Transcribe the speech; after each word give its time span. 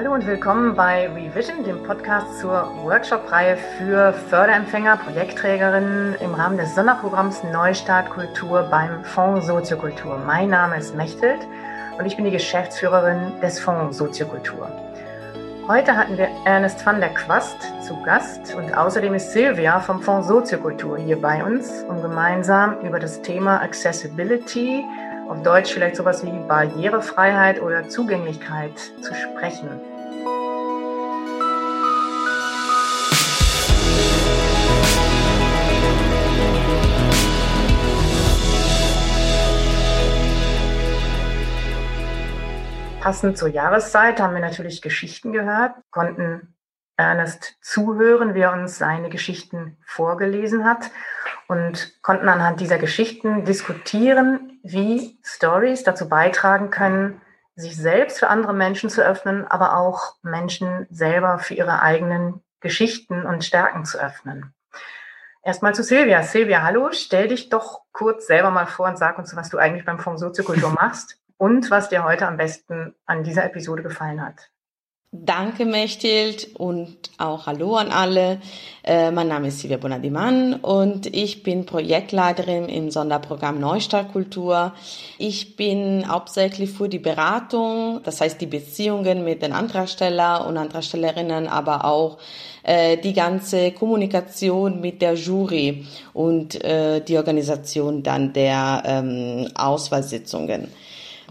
Hallo 0.00 0.14
und 0.14 0.26
willkommen 0.26 0.74
bei 0.74 1.10
Revision, 1.10 1.62
dem 1.62 1.82
Podcast 1.82 2.40
zur 2.40 2.74
Workshop-Reihe 2.84 3.58
für 3.76 4.14
Förderempfänger, 4.30 4.96
Projektträgerinnen 4.96 6.14
im 6.22 6.32
Rahmen 6.32 6.56
des 6.56 6.74
Sonderprogramms 6.74 7.44
Neustart 7.44 8.08
Kultur 8.08 8.62
beim 8.70 9.04
Fonds 9.04 9.46
Soziokultur. 9.46 10.16
Mein 10.26 10.48
Name 10.48 10.78
ist 10.78 10.96
Mechthild 10.96 11.40
und 11.98 12.06
ich 12.06 12.16
bin 12.16 12.24
die 12.24 12.30
Geschäftsführerin 12.30 13.38
des 13.42 13.60
Fonds 13.60 13.98
Soziokultur. 13.98 14.70
Heute 15.68 15.94
hatten 15.94 16.16
wir 16.16 16.28
Ernest 16.46 16.84
van 16.86 16.98
der 16.98 17.10
Quast 17.10 17.60
zu 17.86 18.02
Gast 18.02 18.54
und 18.54 18.74
außerdem 18.74 19.12
ist 19.12 19.32
Silvia 19.32 19.80
vom 19.80 20.00
Fonds 20.00 20.28
Soziokultur 20.28 20.96
hier 20.96 21.20
bei 21.20 21.44
uns, 21.44 21.84
um 21.90 22.00
gemeinsam 22.00 22.80
über 22.80 22.98
das 22.98 23.20
Thema 23.20 23.60
Accessibility 23.60 24.82
auf 25.28 25.42
Deutsch 25.42 25.72
vielleicht 25.72 25.96
sowas 25.96 26.24
wie 26.24 26.32
Barrierefreiheit 26.48 27.62
oder 27.62 27.88
Zugänglichkeit 27.88 28.76
zu 29.00 29.14
sprechen. 29.14 29.89
Passend 43.10 43.36
zur 43.36 43.48
Jahreszeit 43.48 44.20
haben 44.20 44.34
wir 44.34 44.40
natürlich 44.40 44.82
Geschichten 44.82 45.32
gehört, 45.32 45.74
konnten 45.90 46.54
Ernest 46.96 47.56
zuhören, 47.60 48.36
wie 48.36 48.42
er 48.42 48.52
uns 48.52 48.78
seine 48.78 49.08
Geschichten 49.08 49.76
vorgelesen 49.84 50.64
hat 50.64 50.92
und 51.48 52.00
konnten 52.02 52.28
anhand 52.28 52.60
dieser 52.60 52.78
Geschichten 52.78 53.44
diskutieren, 53.44 54.60
wie 54.62 55.18
Stories 55.24 55.82
dazu 55.82 56.08
beitragen 56.08 56.70
können, 56.70 57.20
sich 57.56 57.76
selbst 57.76 58.20
für 58.20 58.28
andere 58.28 58.54
Menschen 58.54 58.90
zu 58.90 59.04
öffnen, 59.04 59.44
aber 59.44 59.76
auch 59.76 60.14
Menschen 60.22 60.86
selber 60.88 61.40
für 61.40 61.54
ihre 61.54 61.82
eigenen 61.82 62.44
Geschichten 62.60 63.26
und 63.26 63.44
Stärken 63.44 63.84
zu 63.84 63.98
öffnen. 63.98 64.54
Erstmal 65.42 65.74
zu 65.74 65.82
Silvia. 65.82 66.22
Silvia, 66.22 66.62
hallo, 66.62 66.90
stell 66.92 67.26
dich 67.26 67.48
doch 67.48 67.80
kurz 67.90 68.28
selber 68.28 68.52
mal 68.52 68.66
vor 68.66 68.86
und 68.86 68.98
sag 68.98 69.18
uns, 69.18 69.34
was 69.34 69.50
du 69.50 69.58
eigentlich 69.58 69.84
beim 69.84 69.98
Fonds 69.98 70.20
Soziokultur 70.20 70.70
machst 70.70 71.19
und 71.40 71.70
was 71.70 71.88
dir 71.88 72.04
heute 72.04 72.26
am 72.28 72.36
besten 72.36 72.94
an 73.06 73.24
dieser 73.24 73.46
Episode 73.46 73.82
gefallen 73.82 74.20
hat. 74.20 74.50
Danke, 75.10 75.64
Mechthild, 75.64 76.54
und 76.54 77.10
auch 77.18 77.46
Hallo 77.46 77.76
an 77.76 77.90
alle. 77.90 78.40
Äh, 78.84 79.10
mein 79.10 79.26
Name 79.28 79.48
ist 79.48 79.58
Silvia 79.58 79.78
Bonadiman 79.78 80.54
und 80.54 81.06
ich 81.06 81.42
bin 81.42 81.66
Projektleiterin 81.66 82.68
im 82.68 82.90
Sonderprogramm 82.90 83.58
Neustartkultur. 83.58 84.74
Ich 85.18 85.56
bin 85.56 86.06
hauptsächlich 86.06 86.70
für 86.70 86.90
die 86.90 87.00
Beratung, 87.00 88.00
das 88.04 88.20
heißt 88.20 88.40
die 88.40 88.46
Beziehungen 88.46 89.24
mit 89.24 89.42
den 89.42 89.52
Antragsteller 89.52 90.46
und 90.46 90.58
Antragstellerinnen, 90.58 91.48
aber 91.48 91.86
auch 91.86 92.18
äh, 92.62 92.98
die 92.98 93.14
ganze 93.14 93.72
Kommunikation 93.72 94.80
mit 94.80 95.00
der 95.00 95.14
Jury 95.14 95.86
und 96.12 96.62
äh, 96.62 97.00
die 97.00 97.16
Organisation 97.16 98.02
dann 98.02 98.34
der 98.34 98.82
ähm, 98.84 99.48
Auswahlsitzungen. 99.54 100.68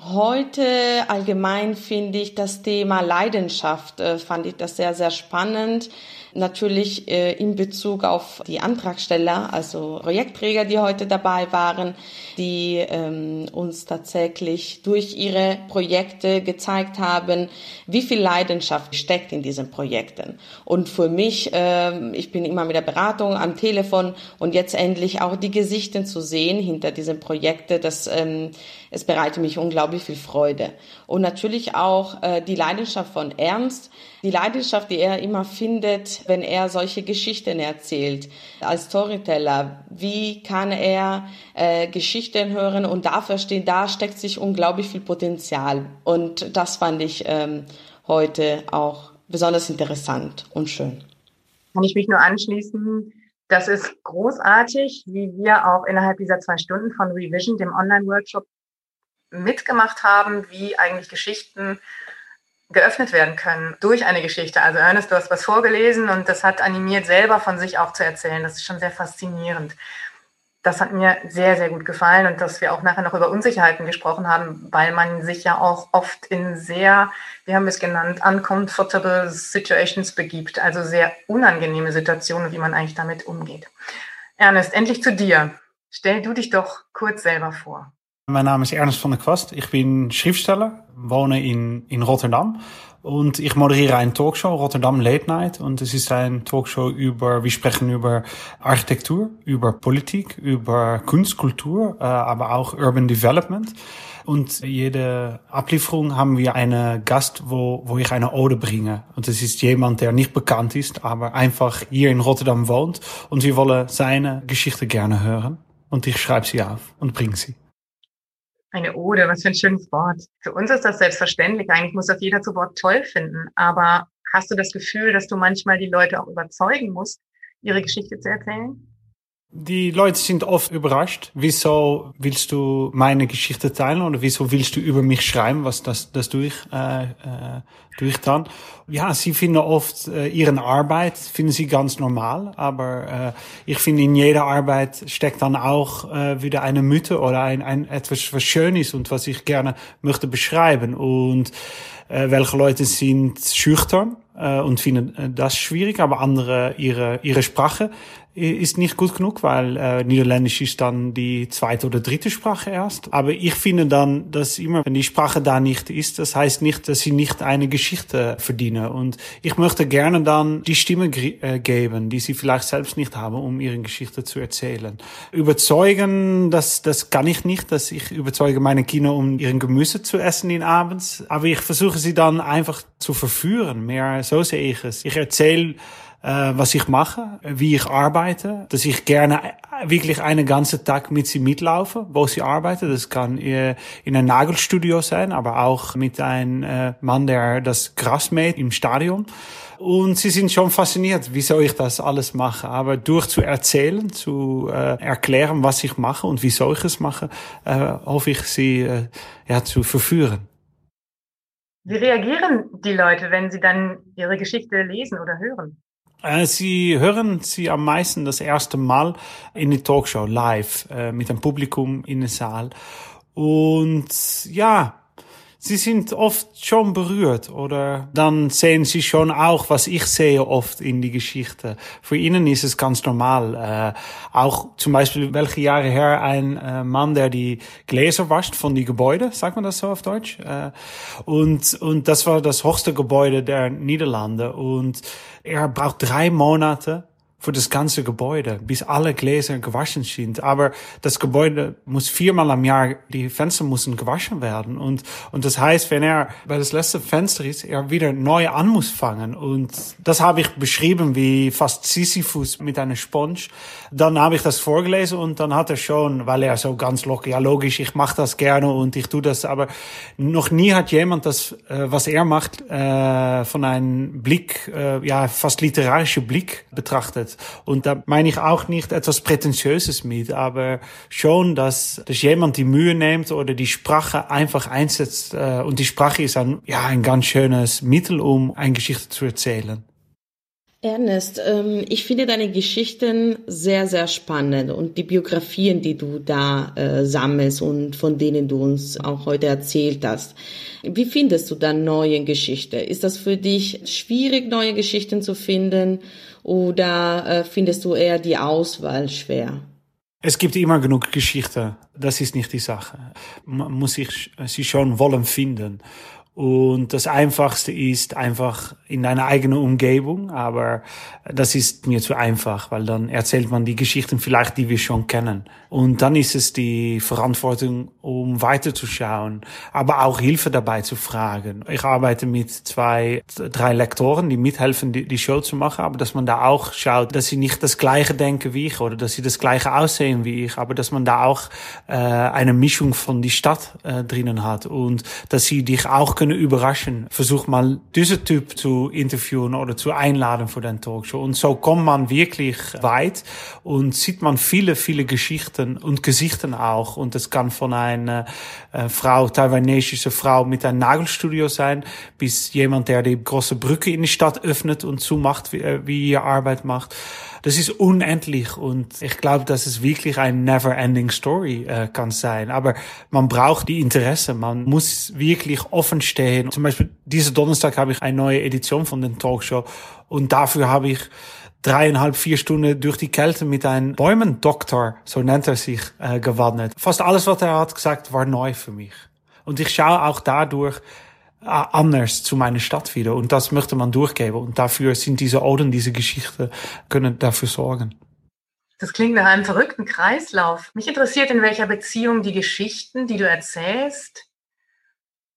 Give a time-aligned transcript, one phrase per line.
[0.02, 0.64] Heute
[1.09, 5.89] allgemein finde ich das Thema Leidenschaft, äh, fand ich das sehr, sehr spannend.
[6.33, 11.95] Natürlich äh, in Bezug auf die Antragsteller, also Projektträger, die heute dabei waren,
[12.38, 17.50] die ähm, uns tatsächlich durch ihre Projekte gezeigt haben,
[17.88, 20.38] wie viel Leidenschaft steckt in diesen Projekten.
[20.65, 25.21] Und für mich, äh, ich bin immer mit der Beratung am Telefon und jetzt endlich
[25.21, 28.52] auch die Gesichter zu sehen hinter diesen Projekten, das ähm,
[28.92, 30.72] es bereitet mich unglaublich viel Freude.
[31.05, 33.92] Und natürlich auch äh, die Leidenschaft von Ernst,
[34.23, 38.30] die Leidenschaft, die er immer findet, wenn er solche Geschichten erzählt,
[38.61, 39.86] als Storyteller.
[39.89, 45.86] Wie kann er äh, Geschichten hören und dafür stehen, da steckt sich unglaublich viel Potenzial.
[46.04, 47.66] Und das fand ich ähm,
[48.08, 51.04] heute auch besonders interessant und schön.
[51.73, 53.14] Kann ich mich nur anschließen.
[53.48, 58.45] Das ist großartig, wie wir auch innerhalb dieser zwei Stunden von Revision, dem Online-Workshop,
[59.31, 61.79] mitgemacht haben, wie eigentlich Geschichten
[62.71, 64.61] geöffnet werden können durch eine Geschichte.
[64.61, 68.05] Also Ernest, du hast was vorgelesen und das hat animiert, selber von sich auch zu
[68.05, 68.43] erzählen.
[68.43, 69.75] Das ist schon sehr faszinierend.
[70.61, 73.85] Das hat mir sehr, sehr gut gefallen und dass wir auch nachher noch über Unsicherheiten
[73.85, 77.11] gesprochen haben, weil man sich ja auch oft in sehr,
[77.45, 82.95] wie haben wir es genannt, uncomfortable situations begibt, also sehr unangenehme Situationen, wie man eigentlich
[82.95, 83.67] damit umgeht.
[84.35, 85.51] Ernest, endlich zu dir.
[85.89, 87.91] Stell du dich doch kurz selber vor.
[88.29, 89.53] Mein Name ist Ernst van der Quast.
[89.53, 92.59] Ich bin Schriftsteller, wohne in, in Rotterdam
[93.01, 95.59] und ich moderiere eine Talkshow, Rotterdam Late Night.
[95.59, 98.21] Und es ist eine Talkshow über, wir sprechen über
[98.59, 103.73] Architektur, über Politik, über Kunst, Kultur, äh, aber auch Urban Development.
[104.25, 109.05] Und jede Ablieferung haben wir einen Gast, wo, wo ich eine Ode bringe.
[109.15, 112.99] Und das ist jemand, der nicht bekannt ist, aber einfach hier in Rotterdam wohnt.
[113.31, 115.57] Und wir wollen seine Geschichte gerne hören.
[115.89, 117.55] Und ich schreibe sie auf und bringe sie.
[118.71, 120.21] Eine Ode, was für ein schönes Wort.
[120.41, 121.69] Für uns ist das selbstverständlich.
[121.69, 123.47] Eigentlich muss das jeder zu Wort toll finden.
[123.55, 127.21] Aber hast du das Gefühl, dass du manchmal die Leute auch überzeugen musst,
[127.61, 128.88] ihre Geschichte zu erzählen?
[129.51, 131.31] Die Leute sind oft überrascht.
[131.33, 135.63] Wieso willst du meine Geschichte teilen oder wieso willst du über mich schreiben?
[135.63, 137.62] Was das, das tue ich, äh, äh,
[137.98, 138.48] tue ich dann.
[138.88, 142.51] Ja, sie finden oft äh, ihren Arbeit, finden sie ganz normal.
[142.57, 147.42] Aber äh, ich finde, in jeder Arbeit steckt dann auch äh, wieder eine Mythe oder
[147.42, 149.73] ein, ein etwas, was schön ist und was ich gerne
[150.03, 150.94] möchte beschreiben.
[150.94, 151.51] Und
[152.07, 157.41] äh, welche Leute sind schüchtern äh, und finden äh, das schwierig, aber andere ihre, ihre
[157.41, 157.89] Sprache
[158.35, 163.11] ist nicht gut genug, weil äh, Niederländisch ist dann die zweite oder dritte Sprache erst.
[163.11, 166.87] Aber ich finde dann, dass immer, wenn die Sprache da nicht ist, das heißt nicht,
[166.87, 168.87] dass sie nicht eine Geschichte verdienen.
[168.87, 173.35] Und ich möchte gerne dann die Stimme äh, geben, die sie vielleicht selbst nicht haben,
[173.35, 174.97] um ihre Geschichte zu erzählen.
[175.31, 180.17] Überzeugen, das, das kann ich nicht, dass ich überzeuge meine Kinder, um ihren Gemüse zu
[180.17, 181.23] essen in abends.
[181.29, 183.85] Aber ich versuche sie dann einfach zu verführen.
[183.85, 185.03] Mehr so sehe ich es.
[185.03, 185.75] Ich erzähle
[186.21, 189.42] äh, was ich mache, wie ich arbeite, dass ich gerne
[189.86, 192.92] wirklich einen ganzen Tag mit sie mitlaufe, wo sie arbeitet.
[192.92, 193.75] Das kann in
[194.06, 199.25] einem Nagelstudio sein, aber auch mit einem äh, Mann, der das Gras mäht im Stadion.
[199.77, 202.68] Und sie sind schon fasziniert, wieso ich das alles mache.
[202.68, 207.30] Aber durch zu erzählen, zu äh, erklären, was ich mache und wieso ich es mache,
[207.63, 209.07] äh, hoffe ich, sie äh,
[209.48, 210.50] ja, zu verführen.
[211.86, 215.77] Wie reagieren die Leute, wenn sie dann ihre Geschichte lesen oder hören?
[216.21, 219.13] Äh, sie hören sie am meisten das erste Mal
[219.54, 222.71] in die Talkshow live äh, mit dem Publikum in den Saal.
[223.33, 224.98] Und ja,
[225.61, 230.79] sie sind oft schon berührt oder dann sehen sie schon auch, was ich sehe oft
[230.79, 231.75] in die Geschichte.
[232.01, 233.94] Für ihnen ist es ganz normal.
[233.95, 234.00] Äh,
[234.31, 238.85] auch zum Beispiel, welche Jahre her ein äh, Mann, der die Gläser wascht von die
[238.85, 240.39] Gebäude, sagt man das so auf Deutsch?
[240.39, 240.71] Äh,
[241.25, 245.01] und, und das war das höchste Gebäude der Niederlande und
[245.44, 247.08] er braucht drei Monate
[247.39, 250.44] für das ganze Gebäude, bis alle Gläser gewaschen sind.
[250.44, 250.71] Aber
[251.01, 254.77] das Gebäude muss viermal am Jahr, die Fenster müssen gewaschen werden.
[254.77, 258.68] Und, und das heißt, wenn er bei das letzte Fenster ist, er wieder neu an
[258.68, 259.36] muss fangen.
[259.36, 263.39] Und das habe ich beschrieben wie fast Sisyphus mit einer Sponge.
[263.89, 267.30] Dann habe ich das vorgelesen und dann hat er schon, weil er so ganz locker,
[267.30, 269.68] ja logisch, ich mache das gerne und ich tue das, aber
[270.18, 275.27] noch nie hat jemand das, äh, was er macht, äh, von einem Blick, äh, ja
[275.30, 277.37] fast literarischer Blick betrachtet wird.
[277.65, 280.79] Und da meine ich auch nicht etwas Prätentiöses mit, aber
[281.09, 285.33] schon, dass, dass jemand die Mühe nimmt oder die Sprache einfach einsetzt.
[285.33, 289.25] Äh, und die Sprache ist ein, ja, ein ganz schönes Mittel, um eine Geschichte zu
[289.25, 289.83] erzählen.
[290.81, 296.71] Ernest, ähm, ich finde deine Geschichten sehr, sehr spannend und die Biografien, die du da
[296.75, 300.35] äh, sammelst und von denen du uns auch heute erzählt hast.
[300.83, 302.77] Wie findest du dann neue Geschichten?
[302.77, 305.99] Ist das für dich schwierig, neue Geschichten zu finden
[306.43, 309.61] oder äh, findest du eher die Auswahl schwer?
[310.21, 311.77] Es gibt immer genug Geschichten.
[311.97, 313.13] Das ist nicht die Sache.
[313.45, 315.79] Man muss sich sie schon wollen finden.
[316.39, 320.83] Und das Einfachste ist einfach in deiner eigenen Umgebung, aber
[321.25, 325.06] das ist mir zu einfach, weil dann erzählt man die Geschichten vielleicht, die wir schon
[325.07, 325.44] kennen.
[325.68, 329.41] Und dann ist es die Verantwortung, um weiterzuschauen,
[329.74, 331.65] aber auch Hilfe dabei zu fragen.
[331.69, 336.15] Ich arbeite mit zwei, drei Lektoren, die mithelfen, die, die Show zu machen, aber dass
[336.15, 339.21] man da auch schaut, dass sie nicht das Gleiche denken wie ich oder dass sie
[339.21, 341.50] das Gleiche aussehen wie ich, aber dass man da auch
[341.88, 346.28] äh, eine Mischung von die Stadt äh, drinnen hat und dass sie dich auch können
[346.35, 347.07] überraschen.
[347.09, 351.21] Versuch mal diesen Typ zu interviewen oder zu einladen für den Talkshow.
[351.21, 353.23] Und so kommt man wirklich weit
[353.63, 356.97] und sieht man viele, viele Geschichten und Gesichten auch.
[356.97, 358.25] Und das kann von einer
[358.71, 361.83] äh, Frau, taiwanesische Frau mit einem Nagelstudio sein,
[362.17, 366.09] bis jemand, der die große Brücke in die Stadt öffnet und zumacht, wie, äh, wie
[366.09, 366.95] ihr Arbeit macht
[367.41, 372.51] das ist unendlich und ich glaube, dass es wirklich ein never-ending Story äh, kann sein.
[372.51, 372.75] Aber
[373.11, 376.19] man braucht die Interesse, man muss wirklich offen stehen.
[376.50, 379.66] Zum Beispiel diese Donnerstag habe ich eine neue Edition von den Talkshow
[380.07, 381.00] und dafür habe ich
[381.62, 386.74] dreieinhalb, vier Stunden durch die Kälte mit einem Bäumendoktor, so nennt er sich, äh, gewandert.
[386.77, 388.94] Fast alles, was er hat gesagt, war neu für mich.
[389.45, 390.80] Und ich schaue auch dadurch,
[391.42, 393.16] anders zu meiner Stadt wieder.
[393.16, 394.39] Und das möchte man durchgeben.
[394.39, 396.50] Und dafür sind diese Oden, diese Geschichten,
[396.89, 397.95] können dafür sorgen.
[398.80, 400.71] Das klingt nach einem verrückten Kreislauf.
[400.74, 404.28] Mich interessiert, in welcher Beziehung die Geschichten, die du erzählst,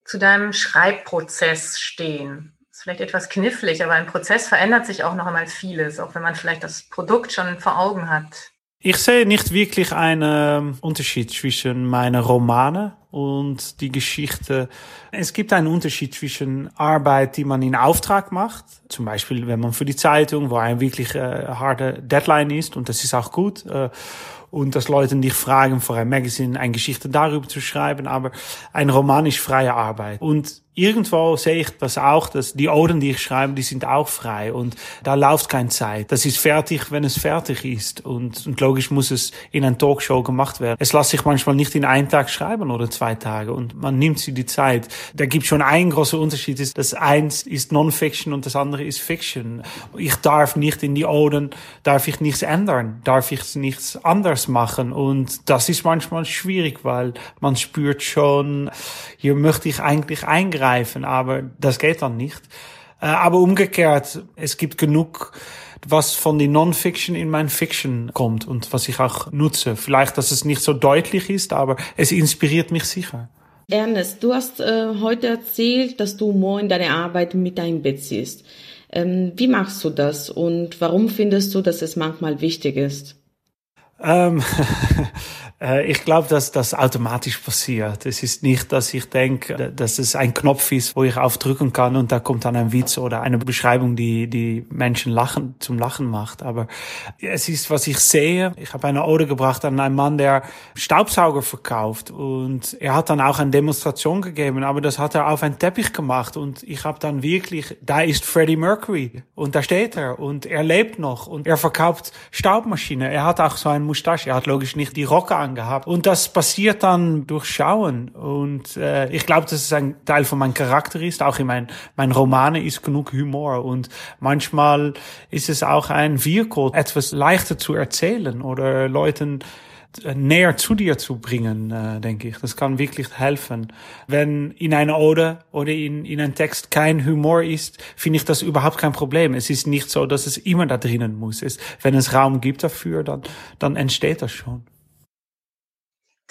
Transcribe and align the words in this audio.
zu 0.04 0.18
deinem 0.18 0.52
Schreibprozess 0.52 1.78
stehen. 1.78 2.56
Das 2.68 2.78
ist 2.78 2.82
vielleicht 2.84 3.00
etwas 3.00 3.28
knifflig, 3.28 3.82
aber 3.84 3.92
ein 3.92 4.06
Prozess 4.06 4.48
verändert 4.48 4.86
sich 4.86 5.04
auch 5.04 5.14
noch 5.14 5.26
einmal 5.26 5.46
vieles, 5.46 6.00
auch 6.00 6.14
wenn 6.14 6.22
man 6.22 6.34
vielleicht 6.34 6.64
das 6.64 6.82
Produkt 6.88 7.32
schon 7.32 7.58
vor 7.60 7.78
Augen 7.78 8.10
hat. 8.10 8.52
Ich 8.84 8.96
sehe 8.96 9.26
nicht 9.26 9.52
wirklich 9.52 9.92
einen 9.92 10.76
Unterschied 10.80 11.30
zwischen 11.30 11.86
meinen 11.86 12.20
Romanen 12.20 12.92
und 13.12 13.80
die 13.80 13.92
Geschichte. 13.92 14.68
Es 15.12 15.32
gibt 15.32 15.52
einen 15.52 15.68
Unterschied 15.68 16.14
zwischen 16.14 16.68
Arbeit, 16.76 17.36
die 17.36 17.44
man 17.44 17.62
in 17.62 17.76
Auftrag 17.76 18.32
macht, 18.32 18.64
zum 18.88 19.04
Beispiel 19.04 19.46
wenn 19.46 19.60
man 19.60 19.72
für 19.72 19.84
die 19.84 19.94
Zeitung, 19.94 20.50
wo 20.50 20.56
ein 20.56 20.80
wirklich 20.80 21.14
äh, 21.14 21.46
harte 21.46 22.02
Deadline 22.02 22.50
ist, 22.50 22.76
und 22.76 22.88
das 22.88 23.04
ist 23.04 23.14
auch 23.14 23.30
gut, 23.30 23.64
äh, 23.66 23.88
und 24.52 24.76
dass 24.76 24.88
Leute 24.88 25.16
dich 25.16 25.32
fragen, 25.32 25.80
für 25.80 25.94
ein 25.94 26.10
Magazine 26.10 26.60
eine 26.60 26.72
Geschichte 26.72 27.08
darüber 27.08 27.48
zu 27.48 27.62
schreiben, 27.62 28.06
aber 28.06 28.32
ein 28.74 28.90
Roman 28.90 29.24
ist 29.24 29.38
freie 29.38 29.72
Arbeit. 29.72 30.20
Und 30.20 30.60
irgendwo 30.74 31.36
sehe 31.36 31.60
ich 31.60 31.70
das 31.78 31.98
auch, 31.98 32.28
dass 32.28 32.54
die 32.54 32.68
Oden, 32.68 32.98
die 32.98 33.10
ich 33.10 33.22
schreibe, 33.22 33.52
die 33.52 33.62
sind 33.62 33.84
auch 33.84 34.08
frei 34.08 34.52
und 34.54 34.74
da 35.02 35.14
läuft 35.14 35.50
keine 35.50 35.68
Zeit. 35.68 36.10
Das 36.10 36.24
ist 36.24 36.38
fertig, 36.38 36.90
wenn 36.90 37.04
es 37.04 37.18
fertig 37.18 37.64
ist 37.64 38.04
und, 38.06 38.46
und 38.46 38.58
logisch 38.60 38.90
muss 38.90 39.10
es 39.10 39.32
in 39.50 39.64
einer 39.64 39.76
Talkshow 39.76 40.22
gemacht 40.22 40.60
werden. 40.60 40.76
Es 40.78 40.94
lässt 40.94 41.10
sich 41.10 41.24
manchmal 41.26 41.56
nicht 41.56 41.74
in 41.74 41.84
einen 41.84 42.08
Tag 42.08 42.30
schreiben 42.30 42.70
oder 42.70 42.88
zwei 42.88 43.14
Tage 43.14 43.52
und 43.52 43.78
man 43.80 43.98
nimmt 43.98 44.18
sich 44.18 44.32
die 44.32 44.46
Zeit. 44.46 44.88
Da 45.14 45.26
gibt 45.26 45.44
schon 45.44 45.60
einen 45.60 45.90
großen 45.90 46.18
Unterschied, 46.18 46.58
ist, 46.58 46.78
das 46.78 46.94
eins 46.94 47.42
ist 47.42 47.70
Non-Fiction 47.70 48.32
und 48.32 48.46
das 48.46 48.56
andere 48.56 48.82
ist 48.82 48.98
Fiction. 48.98 49.62
Ich 49.98 50.16
darf 50.16 50.56
nicht 50.56 50.82
in 50.82 50.94
die 50.94 51.04
Oden, 51.04 51.50
darf 51.82 52.08
ich 52.08 52.20
nichts 52.20 52.40
ändern, 52.40 53.02
darf 53.04 53.30
ich 53.30 53.54
nichts 53.56 54.02
anders 54.02 54.48
machen 54.48 54.92
und 54.92 55.50
das 55.50 55.68
ist 55.68 55.84
manchmal 55.84 56.24
schwierig, 56.24 56.78
weil 56.82 57.12
man 57.40 57.56
spürt 57.56 58.02
schon, 58.02 58.70
hier 59.18 59.34
möchte 59.34 59.68
ich 59.68 59.80
eigentlich 59.80 60.26
eingreifen 60.26 60.61
eingreifen, 60.62 61.04
aber 61.04 61.42
das 61.60 61.78
geht 61.78 62.02
dann 62.02 62.16
nicht. 62.16 62.40
Äh, 63.00 63.06
aber 63.06 63.38
umgekehrt, 63.38 64.22
es 64.36 64.56
gibt 64.56 64.78
genug, 64.78 65.32
was 65.86 66.14
von 66.14 66.38
die 66.38 66.48
Non-Fiction 66.48 67.16
in 67.16 67.28
mein 67.28 67.48
Fiction 67.48 68.12
kommt 68.14 68.46
und 68.46 68.72
was 68.72 68.88
ich 68.88 69.00
auch 69.00 69.32
nutze. 69.32 69.74
Vielleicht, 69.76 70.16
dass 70.16 70.30
es 70.30 70.44
nicht 70.44 70.60
so 70.60 70.72
deutlich 70.72 71.28
ist, 71.28 71.52
aber 71.52 71.76
es 71.96 72.12
inspiriert 72.12 72.70
mich 72.70 72.84
sicher. 72.84 73.28
Ernest, 73.68 74.22
du 74.22 74.34
hast 74.34 74.60
äh, 74.60 74.94
heute 75.00 75.28
erzählt, 75.28 75.98
dass 75.98 76.16
du 76.16 76.26
Humor 76.26 76.60
in 76.60 76.68
deine 76.68 76.90
Arbeit 76.90 77.34
mit 77.34 77.58
einbeziehst. 77.58 78.44
Ähm, 78.92 79.32
wie 79.36 79.48
machst 79.48 79.82
du 79.82 79.90
das 79.90 80.28
und 80.28 80.80
warum 80.80 81.08
findest 81.08 81.54
du, 81.54 81.62
dass 81.62 81.80
es 81.82 81.96
manchmal 81.96 82.40
wichtig 82.40 82.76
ist? 82.76 83.16
Ähm, 84.00 84.38
äh, 84.38 84.42
ich 85.84 86.04
glaube, 86.04 86.28
dass 86.28 86.50
das 86.50 86.74
automatisch 86.74 87.38
passiert. 87.38 88.06
Es 88.06 88.22
ist 88.22 88.42
nicht, 88.42 88.72
dass 88.72 88.92
ich 88.94 89.08
denke, 89.08 89.72
dass 89.74 89.98
es 89.98 90.16
ein 90.16 90.34
Knopf 90.34 90.72
ist, 90.72 90.96
wo 90.96 91.04
ich 91.04 91.16
aufdrücken 91.16 91.72
kann 91.72 91.96
und 91.96 92.10
da 92.10 92.20
kommt 92.20 92.44
dann 92.44 92.56
ein 92.56 92.72
Witz 92.72 92.98
oder 92.98 93.20
eine 93.20 93.38
Beschreibung, 93.38 93.94
die 93.94 94.28
die 94.28 94.66
Menschen 94.70 95.12
lachen 95.12 95.54
zum 95.60 95.78
Lachen 95.78 96.06
macht. 96.06 96.42
Aber 96.42 96.66
es 97.20 97.48
ist, 97.48 97.70
was 97.70 97.86
ich 97.86 97.98
sehe. 97.98 98.52
Ich 98.56 98.72
habe 98.74 98.88
eine 98.88 99.04
Ode 99.04 99.26
gebracht 99.26 99.64
an 99.64 99.78
einen 99.78 99.94
Mann, 99.94 100.18
der 100.18 100.42
Staubsauger 100.74 101.42
verkauft 101.42 102.10
und 102.10 102.76
er 102.80 102.94
hat 102.94 103.10
dann 103.10 103.20
auch 103.20 103.38
eine 103.38 103.50
Demonstration 103.50 104.22
gegeben, 104.22 104.64
aber 104.64 104.80
das 104.80 104.98
hat 104.98 105.14
er 105.14 105.28
auf 105.28 105.42
einen 105.42 105.58
Teppich 105.58 105.92
gemacht 105.92 106.36
und 106.36 106.62
ich 106.64 106.84
habe 106.84 106.98
dann 106.98 107.22
wirklich, 107.22 107.76
da 107.82 108.00
ist 108.00 108.24
Freddie 108.24 108.56
Mercury 108.56 109.22
und 109.34 109.54
da 109.54 109.62
steht 109.62 109.96
er 109.96 110.18
und 110.18 110.46
er 110.46 110.62
lebt 110.62 110.98
noch 110.98 111.26
und 111.26 111.46
er 111.46 111.56
verkauft 111.56 112.12
Staubmaschine. 112.30 113.12
Er 113.12 113.24
hat 113.24 113.40
auch 113.40 113.56
so 113.56 113.68
ein 113.68 113.82
Mustache. 113.82 114.30
Er 114.30 114.36
hat 114.36 114.46
logisch 114.46 114.76
nicht 114.76 114.96
die 114.96 115.04
Rocke 115.04 115.36
angehabt. 115.52 115.86
Und 115.86 116.06
das 116.06 116.32
passiert 116.32 116.82
dann 116.82 117.26
durch 117.26 117.44
Schauen. 117.44 118.08
Und 118.08 118.76
äh, 118.76 119.10
ich 119.10 119.26
glaube, 119.26 119.42
dass 119.42 119.52
es 119.52 119.72
ein 119.72 119.96
Teil 120.04 120.24
von 120.24 120.38
meinem 120.38 120.54
Charakter 120.54 121.00
ist. 121.00 121.22
Auch 121.22 121.38
in 121.38 121.46
mein, 121.46 121.68
mein 121.96 122.12
Romane 122.12 122.62
ist 122.62 122.82
genug 122.82 123.12
Humor. 123.12 123.64
Und 123.64 123.88
manchmal 124.20 124.94
ist 125.30 125.48
es 125.48 125.62
auch 125.62 125.90
ein 125.90 126.24
Vehicle, 126.24 126.70
etwas 126.72 127.12
leichter 127.12 127.58
zu 127.58 127.74
erzählen 127.74 128.42
oder 128.42 128.88
Leuten 128.88 129.40
äh, 130.04 130.14
näher 130.14 130.56
zu 130.56 130.74
dir 130.74 130.96
zu 130.96 131.18
bringen, 131.18 131.70
äh, 131.70 132.00
denke 132.00 132.28
ich. 132.28 132.38
Das 132.38 132.56
kann 132.56 132.78
wirklich 132.78 133.18
helfen. 133.18 133.72
Wenn 134.06 134.52
in 134.52 134.72
einer 134.72 134.98
Ode 134.98 135.40
oder 135.52 135.70
in, 135.70 136.06
in 136.06 136.20
einem 136.20 136.34
Text 136.34 136.70
kein 136.70 137.04
Humor 137.04 137.42
ist, 137.42 137.82
finde 137.94 138.16
ich 138.16 138.24
das 138.24 138.40
überhaupt 138.40 138.78
kein 138.78 138.92
Problem. 138.92 139.34
Es 139.34 139.50
ist 139.50 139.66
nicht 139.66 139.90
so, 139.90 140.06
dass 140.06 140.26
es 140.26 140.38
immer 140.38 140.66
da 140.66 140.78
drinnen 140.78 141.18
muss. 141.18 141.42
Es, 141.42 141.58
wenn 141.82 141.94
es 141.94 142.14
Raum 142.14 142.40
gibt 142.40 142.64
dafür, 142.64 143.04
dann, 143.04 143.22
dann 143.58 143.76
entsteht 143.76 144.22
das 144.22 144.32
schon. 144.32 144.64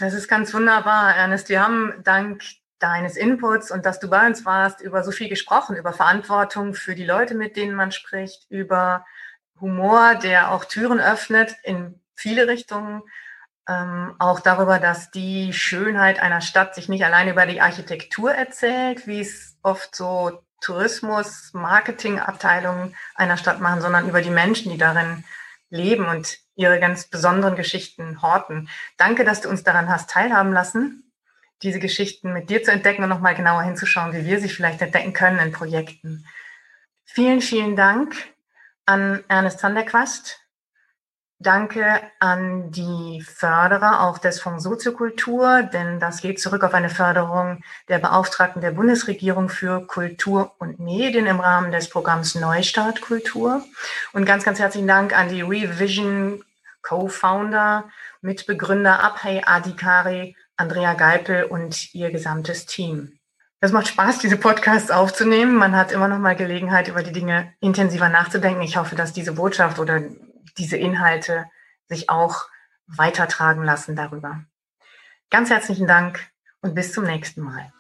Das 0.02 0.16
ist 0.16 0.28
ganz 0.28 0.52
wunderbar, 0.52 1.16
Ernest. 1.16 1.48
Wir 1.50 1.62
haben 1.62 1.94
dank 2.04 2.42
deines 2.80 3.16
Inputs 3.16 3.70
und 3.70 3.86
dass 3.86 4.00
du 4.00 4.10
bei 4.10 4.26
uns 4.26 4.46
warst, 4.46 4.82
über 4.82 5.04
so 5.04 5.12
viel 5.12 5.30
gesprochen, 5.30 5.76
über 5.76 5.94
Verantwortung 5.94 6.74
für 6.74 6.96
die 6.96 7.06
Leute, 7.06 7.36
mit 7.36 7.56
denen 7.56 7.76
man 7.76 7.92
spricht, 7.92 8.50
über 8.50 9.06
Humor, 9.60 10.16
der 10.16 10.54
auch 10.54 10.66
Türen 10.66 11.00
öffnet 11.00 11.56
in 11.62 12.02
viele 12.16 12.48
Richtungen 12.48 13.04
ähm, 13.70 14.16
auch 14.18 14.40
darüber, 14.40 14.80
dass 14.80 15.12
die 15.12 15.54
Schönheit 15.54 16.20
einer 16.20 16.42
Stadt 16.42 16.74
sich 16.74 16.90
nicht 16.90 17.06
allein 17.06 17.30
über 17.30 17.46
die 17.46 17.62
Architektur 17.62 18.32
erzählt, 18.32 19.06
wie 19.06 19.22
es 19.22 19.56
oft 19.62 19.96
so 19.96 20.42
Tourismus, 20.62 21.54
Marketingabteilungen 21.54 22.96
einer 23.14 23.38
Stadt 23.38 23.62
machen, 23.62 23.82
sondern 23.82 24.10
über 24.10 24.24
die 24.24 24.32
Menschen, 24.32 24.72
die 24.72 24.80
darin 24.80 25.24
leben 25.72 26.06
und 26.06 26.38
ihre 26.56 26.80
ganz 26.80 27.08
besonderen 27.08 27.56
Geschichten 27.56 28.22
horten. 28.22 28.70
Danke, 28.98 29.24
dass 29.24 29.42
du 29.42 29.50
uns 29.50 29.64
daran 29.64 29.90
hast 29.90 30.10
teilhaben 30.12 30.54
lassen, 30.54 31.12
diese 31.64 31.80
Geschichten 31.80 32.34
mit 32.34 32.50
dir 32.50 32.62
zu 32.62 32.72
entdecken 32.72 33.04
und 33.04 33.10
nochmal 33.10 33.36
genauer 33.36 33.64
hinzuschauen, 33.64 34.14
wie 34.14 34.26
wir 34.26 34.40
sie 34.40 34.50
vielleicht 34.50 34.82
entdecken 34.82 35.14
können 35.14 35.40
in 35.40 35.52
Projekten. 35.52 36.26
Vielen, 37.06 37.42
vielen 37.42 37.76
Dank 37.76 38.16
an 38.86 39.24
Ernest 39.28 39.64
van 39.64 39.74
Danke 41.42 42.00
an 42.20 42.70
die 42.70 43.24
Förderer 43.24 44.02
auch 44.02 44.20
des 44.20 44.40
Fonds 44.40 44.64
Soziokultur, 44.64 45.64
denn 45.64 46.00
das 46.00 46.22
geht 46.22 46.40
zurück 46.40 46.64
auf 46.64 46.76
eine 46.76 46.92
Förderung 46.92 47.64
der 47.90 47.98
Beauftragten 47.98 48.62
der 48.62 48.70
Bundesregierung 48.70 49.50
für 49.50 49.88
Kultur 49.88 50.54
und 50.60 50.80
Medien 50.80 51.26
im 51.26 51.40
Rahmen 51.40 51.72
des 51.72 51.90
Programms 51.90 52.36
Neustart 52.36 53.02
Kultur. 53.02 53.64
Und 54.14 54.26
ganz, 54.26 54.44
ganz 54.44 54.60
herzlichen 54.60 54.88
Dank 54.88 55.18
an 55.18 55.30
die 55.30 55.42
Revision 55.42 56.44
Co-Founder, 56.84 57.86
Mitbegründer 58.22 59.04
Abhay 59.04 59.42
Adikari, 59.44 60.36
Andrea 60.58 60.94
Geipel 60.94 61.46
und 61.46 61.92
ihr 61.96 62.12
gesamtes 62.12 62.68
Team. 62.68 63.18
Es 63.62 63.72
macht 63.72 63.88
Spaß, 63.88 64.20
diese 64.20 64.38
Podcasts 64.38 64.92
aufzunehmen. 64.92 65.56
Man 65.56 65.76
hat 65.76 65.92
immer 65.92 66.08
noch 66.08 66.20
mal 66.20 66.36
Gelegenheit, 66.36 66.88
über 66.88 67.02
die 67.02 67.12
Dinge 67.12 67.52
intensiver 67.62 68.10
nachzudenken. 68.10 68.62
Ich 68.62 68.78
hoffe, 68.78 68.96
dass 68.96 69.12
diese 69.12 69.32
Botschaft 69.32 69.80
oder 69.80 70.02
diese 70.58 70.78
Inhalte 70.78 71.46
sich 71.88 72.10
auch 72.10 72.48
weitertragen 72.88 73.64
lassen 73.64 73.96
darüber. 73.96 74.44
Ganz 75.30 75.50
herzlichen 75.50 75.88
Dank 75.88 76.30
und 76.62 76.76
bis 76.76 76.94
zum 76.94 77.06
nächsten 77.06 77.42
Mal. 77.42 77.72